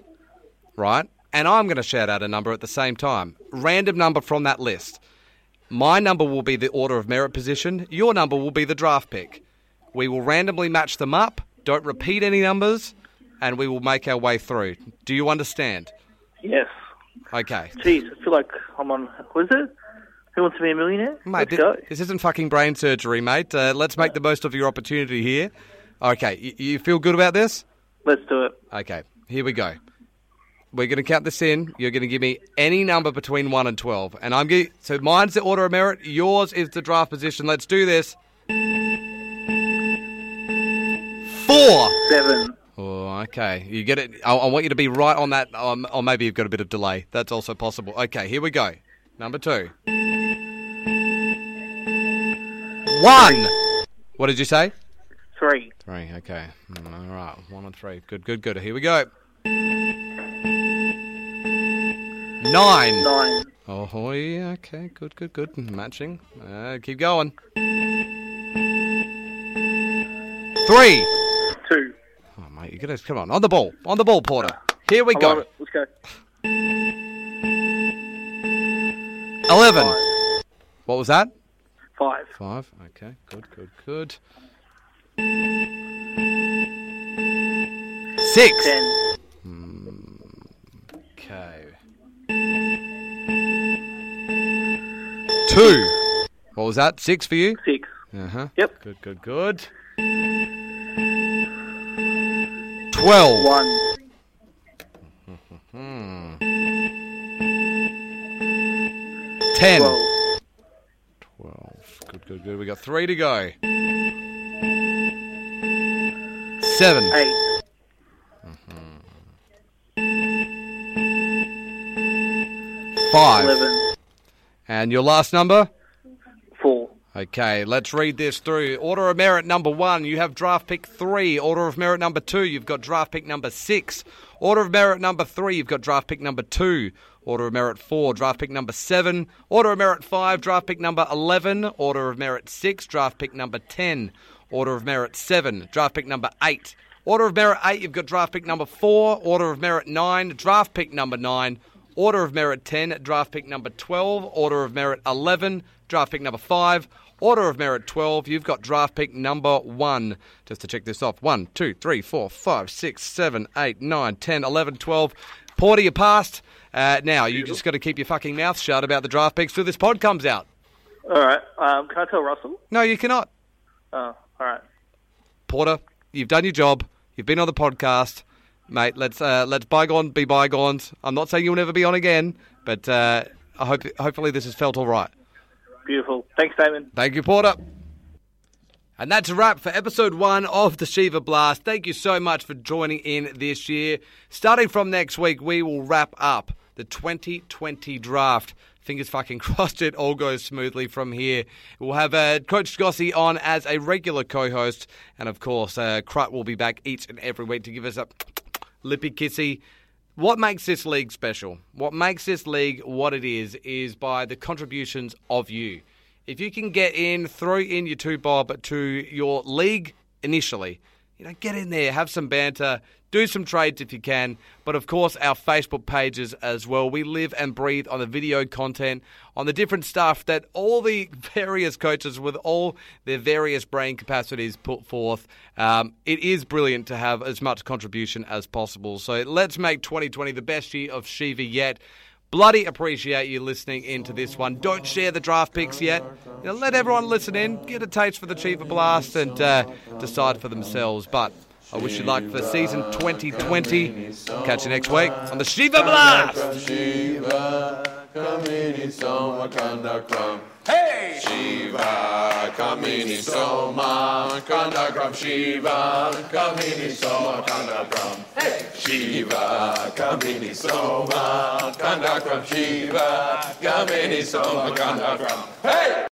right? 0.76 1.10
And 1.32 1.48
I'm 1.48 1.66
going 1.66 1.76
to 1.76 1.82
shout 1.82 2.08
out 2.08 2.22
a 2.22 2.28
number 2.28 2.52
at 2.52 2.60
the 2.60 2.68
same 2.68 2.94
time. 2.94 3.36
Random 3.50 3.96
number 3.96 4.20
from 4.20 4.44
that 4.44 4.60
list. 4.60 5.00
My 5.68 5.98
number 5.98 6.24
will 6.24 6.42
be 6.42 6.54
the 6.56 6.68
order 6.68 6.96
of 6.96 7.08
merit 7.08 7.32
position. 7.32 7.88
Your 7.90 8.14
number 8.14 8.36
will 8.36 8.52
be 8.52 8.64
the 8.64 8.74
draft 8.76 9.10
pick. 9.10 9.44
We 9.94 10.06
will 10.06 10.22
randomly 10.22 10.68
match 10.68 10.98
them 10.98 11.14
up. 11.14 11.40
Don't 11.64 11.84
repeat 11.84 12.22
any 12.22 12.40
numbers, 12.40 12.94
and 13.40 13.58
we 13.58 13.66
will 13.66 13.80
make 13.80 14.06
our 14.06 14.16
way 14.16 14.38
through. 14.38 14.76
Do 15.04 15.14
you 15.14 15.28
understand? 15.28 15.90
Yes. 16.42 16.66
Okay. 17.32 17.70
Jeez, 17.84 18.02
I 18.10 18.24
feel 18.24 18.32
like 18.32 18.50
I'm 18.78 18.90
on. 18.90 19.06
What 19.32 19.44
is 19.44 19.50
it? 19.52 19.76
Who 20.36 20.42
wants 20.42 20.56
to 20.58 20.62
be 20.62 20.70
a 20.70 20.74
millionaire? 20.74 21.18
Mate, 21.24 21.38
Let's 21.38 21.50
thi- 21.50 21.56
go. 21.56 21.76
this 21.88 22.00
isn't 22.00 22.20
fucking 22.20 22.48
brain 22.48 22.74
surgery, 22.76 23.20
mate. 23.20 23.54
Uh, 23.54 23.72
let's 23.74 23.96
make 23.96 24.14
the 24.14 24.20
most 24.20 24.44
of 24.44 24.54
your 24.54 24.68
opportunity 24.68 25.22
here. 25.22 25.50
Okay, 26.00 26.38
you, 26.38 26.54
you 26.72 26.78
feel 26.78 26.98
good 26.98 27.14
about 27.14 27.34
this? 27.34 27.64
Let's 28.06 28.22
do 28.28 28.44
it. 28.44 28.52
Okay, 28.72 29.02
here 29.28 29.44
we 29.44 29.52
go. 29.52 29.74
We're 30.72 30.86
going 30.86 30.98
to 30.98 31.02
count 31.02 31.24
this 31.24 31.42
in. 31.42 31.74
You're 31.78 31.90
going 31.90 32.02
to 32.02 32.06
give 32.06 32.22
me 32.22 32.38
any 32.56 32.84
number 32.84 33.10
between 33.10 33.50
1 33.50 33.66
and 33.66 33.76
12. 33.76 34.16
And 34.22 34.32
I'm 34.32 34.46
going 34.46 34.68
so 34.80 34.98
mine's 34.98 35.34
the 35.34 35.40
order 35.42 35.64
of 35.64 35.72
merit, 35.72 35.98
yours 36.04 36.52
is 36.52 36.70
the 36.70 36.80
draft 36.80 37.10
position. 37.10 37.44
Let's 37.46 37.66
do 37.66 37.84
this. 37.86 38.16
4. 41.46 41.90
Seven. 42.08 42.56
Oh, 42.80 43.18
okay. 43.24 43.66
You 43.68 43.84
get 43.84 43.98
it. 43.98 44.12
I, 44.24 44.34
I 44.34 44.46
want 44.46 44.62
you 44.64 44.70
to 44.70 44.74
be 44.74 44.88
right 44.88 45.16
on 45.16 45.30
that, 45.30 45.54
um, 45.54 45.86
or 45.92 46.02
maybe 46.02 46.24
you've 46.24 46.32
got 46.34 46.46
a 46.46 46.48
bit 46.48 46.62
of 46.62 46.70
delay. 46.70 47.04
That's 47.10 47.30
also 47.30 47.54
possible. 47.54 47.92
Okay, 47.94 48.26
here 48.26 48.40
we 48.40 48.50
go. 48.50 48.72
Number 49.18 49.38
two. 49.38 49.68
One. 53.02 53.46
What 54.16 54.28
did 54.28 54.38
you 54.38 54.46
say? 54.46 54.72
Three. 55.38 55.70
Three. 55.84 56.10
Okay. 56.16 56.46
Mm, 56.72 57.10
All 57.10 57.14
right. 57.14 57.36
One 57.50 57.66
and 57.66 57.76
three. 57.76 58.00
Good. 58.06 58.24
Good. 58.24 58.40
Good. 58.40 58.56
Here 58.58 58.72
we 58.72 58.80
go. 58.80 59.04
Nine. 62.42 63.04
Nine. 63.04 63.44
Oh, 63.68 64.10
yeah. 64.12 64.52
Okay. 64.52 64.90
Good. 64.94 65.14
Good. 65.16 65.34
Good. 65.34 65.58
Matching. 65.58 66.18
Uh, 66.42 66.78
keep 66.82 66.98
going. 66.98 67.32
Three. 70.66 71.04
Two. 71.68 71.92
Oh, 72.42 72.48
mate, 72.48 72.72
you 72.72 72.78
gotta 72.78 72.96
come 72.98 73.18
on 73.18 73.30
on 73.30 73.42
the 73.42 73.48
ball, 73.48 73.72
on 73.84 73.98
the 73.98 74.04
ball, 74.04 74.22
Porter. 74.22 74.56
Here 74.88 75.04
we 75.04 75.14
I'm 75.14 75.20
go. 75.20 75.30
on. 75.30 75.44
Let's 75.58 75.70
go. 75.72 75.84
Eleven. 79.50 79.86
What 80.86 80.96
was 80.98 81.08
that? 81.08 81.28
Five. 81.98 82.26
Five. 82.38 82.70
Okay. 82.86 83.14
Good. 83.26 83.46
Good. 83.50 83.70
Good. 83.84 84.16
Six. 88.32 88.64
Ten. 88.64 89.16
Okay. 91.18 91.66
Two. 95.48 95.88
What 96.54 96.64
was 96.64 96.76
that? 96.76 97.00
Six 97.00 97.26
for 97.26 97.34
you? 97.34 97.56
Six. 97.64 97.88
Uh 98.16 98.26
huh. 98.28 98.48
Yep. 98.56 98.82
Good. 98.82 99.02
Good. 99.02 99.22
Good. 99.22 99.66
Twelve. 103.00 103.44
One. 103.44 103.66
Ten. 109.56 109.80
Twelve. 109.80 110.40
Twelve. 111.20 112.00
Good. 112.08 112.26
Good. 112.26 112.44
Good. 112.44 112.58
We 112.58 112.66
got 112.66 112.78
three 112.78 113.06
to 113.06 113.16
go. 113.16 113.50
Seven. 116.76 117.04
Eight. 117.14 117.62
Five. 123.12 123.44
Eleven. 123.44 123.94
And 124.68 124.92
your 124.92 125.02
last 125.02 125.32
number? 125.32 125.70
Okay, 127.20 127.66
let's 127.66 127.92
read 127.92 128.16
this 128.16 128.38
through. 128.38 128.76
Order 128.76 129.10
of 129.10 129.18
merit 129.18 129.44
number 129.44 129.68
one, 129.68 130.06
you 130.06 130.16
have 130.16 130.34
draft 130.34 130.66
pick 130.66 130.86
three. 130.86 131.38
Order 131.38 131.66
of 131.66 131.76
merit 131.76 132.00
number 132.00 132.18
two, 132.18 132.44
you've 132.44 132.64
got 132.64 132.80
draft 132.80 133.12
pick 133.12 133.26
number 133.26 133.50
six. 133.50 134.04
Order 134.38 134.62
of 134.62 134.70
merit 134.70 135.02
number 135.02 135.26
three, 135.26 135.56
you've 135.56 135.66
got 135.66 135.82
draft 135.82 136.06
pick 136.06 136.22
number 136.22 136.40
two. 136.40 136.92
Order 137.26 137.48
of 137.48 137.52
merit 137.52 137.78
four, 137.78 138.14
draft 138.14 138.40
pick 138.40 138.48
number 138.48 138.72
seven. 138.72 139.26
Order 139.50 139.72
of 139.72 139.78
merit 139.78 140.02
five, 140.02 140.40
draft 140.40 140.66
pick 140.66 140.80
number 140.80 141.06
11. 141.12 141.66
Order 141.76 142.08
of 142.08 142.16
merit 142.16 142.48
six, 142.48 142.86
draft 142.86 143.18
pick 143.18 143.34
number 143.34 143.58
10. 143.58 144.12
Order 144.50 144.76
of 144.76 144.86
merit 144.86 145.14
seven, 145.14 145.68
draft 145.70 145.96
pick 145.96 146.06
number 146.06 146.30
eight. 146.42 146.74
Order 147.04 147.26
of 147.26 147.36
merit 147.36 147.58
eight, 147.66 147.82
you've 147.82 147.92
got 147.92 148.06
draft 148.06 148.32
pick 148.32 148.46
number 148.46 148.64
four. 148.64 149.20
Order 149.22 149.50
of 149.50 149.60
merit 149.60 149.86
nine, 149.86 150.30
draft 150.30 150.72
pick 150.72 150.90
number 150.90 151.18
nine. 151.18 151.58
Order 151.96 152.22
of 152.22 152.32
merit 152.32 152.64
10, 152.64 153.00
draft 153.02 153.32
pick 153.32 153.46
number 153.46 153.68
12. 153.68 154.30
Order 154.32 154.64
of 154.64 154.72
merit 154.72 155.02
11, 155.04 155.62
draft 155.88 156.12
pick 156.12 156.22
number 156.22 156.38
5. 156.38 156.88
Order 157.20 157.48
of 157.50 157.58
merit 157.58 157.86
12, 157.86 158.28
you've 158.28 158.44
got 158.44 158.62
draft 158.62 158.94
pick 158.94 159.14
number 159.14 159.58
1. 159.58 160.16
Just 160.46 160.62
to 160.62 160.66
check 160.66 160.84
this 160.84 161.02
off 161.02 161.22
1, 161.22 161.48
2, 161.54 161.74
3, 161.74 162.02
4, 162.02 162.30
5, 162.30 162.70
6, 162.70 163.02
7, 163.02 163.46
8, 163.56 163.82
9, 163.82 164.16
10, 164.16 164.44
11, 164.44 164.76
12. 164.76 165.14
Porter, 165.58 165.82
you 165.82 165.92
passed. 165.92 166.40
Uh, 166.72 167.02
now, 167.04 167.26
you 167.26 167.44
just 167.44 167.62
got 167.62 167.72
to 167.72 167.78
keep 167.78 167.98
your 167.98 168.06
fucking 168.06 168.34
mouth 168.34 168.58
shut 168.58 168.84
about 168.84 169.02
the 169.02 169.08
draft 169.08 169.36
picks 169.36 169.52
till 169.52 169.64
this 169.64 169.76
pod 169.76 170.00
comes 170.00 170.24
out. 170.24 170.46
All 171.04 171.20
right. 171.20 171.40
Um, 171.58 171.88
can 171.88 171.98
I 171.98 172.04
tell 172.06 172.22
Russell? 172.22 172.58
No, 172.70 172.80
you 172.80 172.96
cannot. 172.96 173.28
Oh, 173.92 174.16
all 174.38 174.46
right. 174.46 174.60
Porter, 175.46 175.78
you've 176.12 176.28
done 176.28 176.44
your 176.44 176.52
job. 176.52 176.84
You've 177.16 177.26
been 177.26 177.38
on 177.38 177.46
the 177.46 177.52
podcast, 177.52 178.22
mate. 178.68 178.96
Let's 178.96 179.20
uh, 179.20 179.44
let's 179.46 179.66
bygone 179.66 180.10
be 180.10 180.24
bygones. 180.24 180.92
I'm 181.04 181.14
not 181.14 181.28
saying 181.28 181.44
you'll 181.44 181.56
never 181.56 181.72
be 181.72 181.84
on 181.84 181.94
again, 181.94 182.36
but 182.64 182.88
uh, 182.88 183.24
I 183.58 183.66
hope 183.66 183.82
hopefully 183.98 184.30
this 184.30 184.44
has 184.44 184.54
felt 184.54 184.76
all 184.76 184.86
right. 184.86 185.10
Beautiful. 185.86 186.26
Thanks, 186.36 186.54
Damon. 186.56 186.90
Thank 186.94 187.14
you, 187.14 187.22
Porter. 187.22 187.54
And 189.00 189.10
that's 189.10 189.30
a 189.30 189.34
wrap 189.34 189.60
for 189.60 189.70
episode 189.70 190.12
one 190.12 190.44
of 190.44 190.76
the 190.76 190.84
Shiva 190.84 191.22
Blast. 191.22 191.62
Thank 191.62 191.86
you 191.86 191.94
so 191.94 192.20
much 192.20 192.44
for 192.44 192.52
joining 192.52 192.98
in 192.98 193.30
this 193.34 193.66
year. 193.66 193.98
Starting 194.28 194.68
from 194.68 194.90
next 194.90 195.16
week, 195.16 195.40
we 195.40 195.62
will 195.62 195.82
wrap 195.82 196.14
up 196.18 196.52
the 196.74 196.84
2020 196.84 197.98
draft. 197.98 198.52
Fingers 198.82 199.08
fucking 199.08 199.38
crossed 199.40 199.80
it 199.80 199.94
all 199.94 200.14
goes 200.14 200.44
smoothly 200.44 200.86
from 200.86 201.12
here. 201.12 201.44
We'll 201.78 201.94
have 201.94 202.12
uh, 202.12 202.40
Coach 202.40 202.76
Gossi 202.76 203.10
on 203.14 203.38
as 203.38 203.64
a 203.64 203.78
regular 203.78 204.22
co 204.22 204.50
host. 204.50 204.86
And 205.18 205.30
of 205.30 205.40
course, 205.40 205.78
uh, 205.78 206.02
Crut 206.04 206.30
will 206.30 206.44
be 206.44 206.54
back 206.54 206.82
each 206.84 207.08
and 207.08 207.18
every 207.20 207.46
week 207.46 207.64
to 207.64 207.72
give 207.72 207.86
us 207.86 207.96
a 207.96 208.06
lippy 208.82 209.10
kissy. 209.10 209.62
What 210.20 210.38
makes 210.38 210.66
this 210.66 210.84
league 210.84 211.12
special? 211.12 211.56
What 211.72 211.94
makes 211.94 212.26
this 212.26 212.46
league 212.46 212.82
what 212.84 213.14
it 213.14 213.24
is, 213.24 213.54
is 213.64 213.94
by 213.94 214.26
the 214.26 214.36
contributions 214.36 215.14
of 215.30 215.48
you. 215.48 215.80
If 216.26 216.40
you 216.40 216.50
can 216.50 216.72
get 216.72 216.94
in, 216.94 217.26
throw 217.26 217.58
in 217.58 217.86
your 217.86 217.96
two 217.96 218.18
bob 218.18 218.60
to 218.64 218.76
your 218.76 219.40
league 219.46 219.94
initially, 220.22 220.78
you 221.20 221.26
know, 221.26 221.34
get 221.38 221.54
in 221.54 221.68
there, 221.68 221.92
have 221.92 222.08
some 222.08 222.28
banter, 222.28 222.80
do 223.10 223.26
some 223.26 223.44
trades 223.44 223.82
if 223.82 223.92
you 223.92 224.00
can. 224.00 224.38
But 224.64 224.74
of 224.74 224.86
course, 224.86 225.16
our 225.16 225.34
Facebook 225.34 225.84
pages 225.84 226.32
as 226.34 226.66
well. 226.66 226.88
We 226.88 227.02
live 227.02 227.34
and 227.38 227.54
breathe 227.54 227.86
on 227.88 228.00
the 228.00 228.06
video 228.06 228.46
content, 228.46 229.02
on 229.36 229.44
the 229.44 229.52
different 229.52 229.84
stuff 229.84 230.24
that 230.24 230.46
all 230.54 230.80
the 230.80 231.10
various 231.34 231.76
coaches 231.76 232.18
with 232.18 232.36
all 232.36 232.74
their 233.04 233.18
various 233.18 233.66
brain 233.66 233.98
capacities 233.98 234.56
put 234.56 234.86
forth. 234.86 235.28
Um, 235.58 235.92
it 236.06 236.20
is 236.20 236.46
brilliant 236.46 236.86
to 236.86 236.96
have 236.96 237.22
as 237.22 237.42
much 237.42 237.66
contribution 237.66 238.24
as 238.24 238.46
possible. 238.46 238.98
So 238.98 239.20
let's 239.20 239.58
make 239.58 239.82
2020 239.82 240.32
the 240.32 240.40
best 240.40 240.72
year 240.72 240.90
of 240.90 241.06
Shiva 241.06 241.42
yet. 241.42 241.80
Bloody 242.30 242.64
appreciate 242.64 243.28
you 243.28 243.40
listening 243.40 243.82
into 243.82 244.12
this 244.12 244.38
one. 244.38 244.54
Don't 244.56 244.86
share 244.86 245.10
the 245.10 245.18
draft 245.18 245.52
picks 245.52 245.80
yet. 245.80 246.04
You 246.42 246.44
know, 246.44 246.52
let 246.52 246.74
everyone 246.74 247.08
listen 247.08 247.34
in, 247.34 247.60
get 247.64 247.82
a 247.82 247.88
taste 247.88 248.20
for 248.20 248.26
the 248.26 248.36
Shiva 248.36 248.64
Blast, 248.64 249.16
and 249.16 249.40
uh, 249.40 249.64
decide 249.98 250.40
for 250.40 250.48
themselves. 250.48 251.08
But 251.10 251.32
I 251.72 251.78
wish 251.78 251.98
you 251.98 252.04
luck 252.04 252.22
for 252.30 252.40
season 252.42 252.82
2020. 252.92 254.12
Catch 254.44 254.64
you 254.64 254.70
next 254.70 254.90
week 254.90 255.10
on 255.10 255.38
the 255.38 255.44
Shiva 255.44 255.82
Blast. 255.82 256.36
Hey! 260.70 261.18
Shiva, 261.20 262.52
Kamini 262.56 263.20
Soma, 263.20 264.40
Kandagram 264.46 265.12
Shiva, 265.12 266.12
Kamini 266.30 266.90
Soma, 266.92 267.42
Kandagram. 267.42 268.16
Hey! 268.38 268.66
Shiva, 268.78 269.92
Kamini 269.96 270.54
Soma, 270.54 271.72
Kandagram 271.76 272.44
Shiva, 272.46 273.56
Kamini 273.60 274.22
Soma, 274.22 274.70
Kandagram. 274.76 275.44
Hey! 275.62 276.06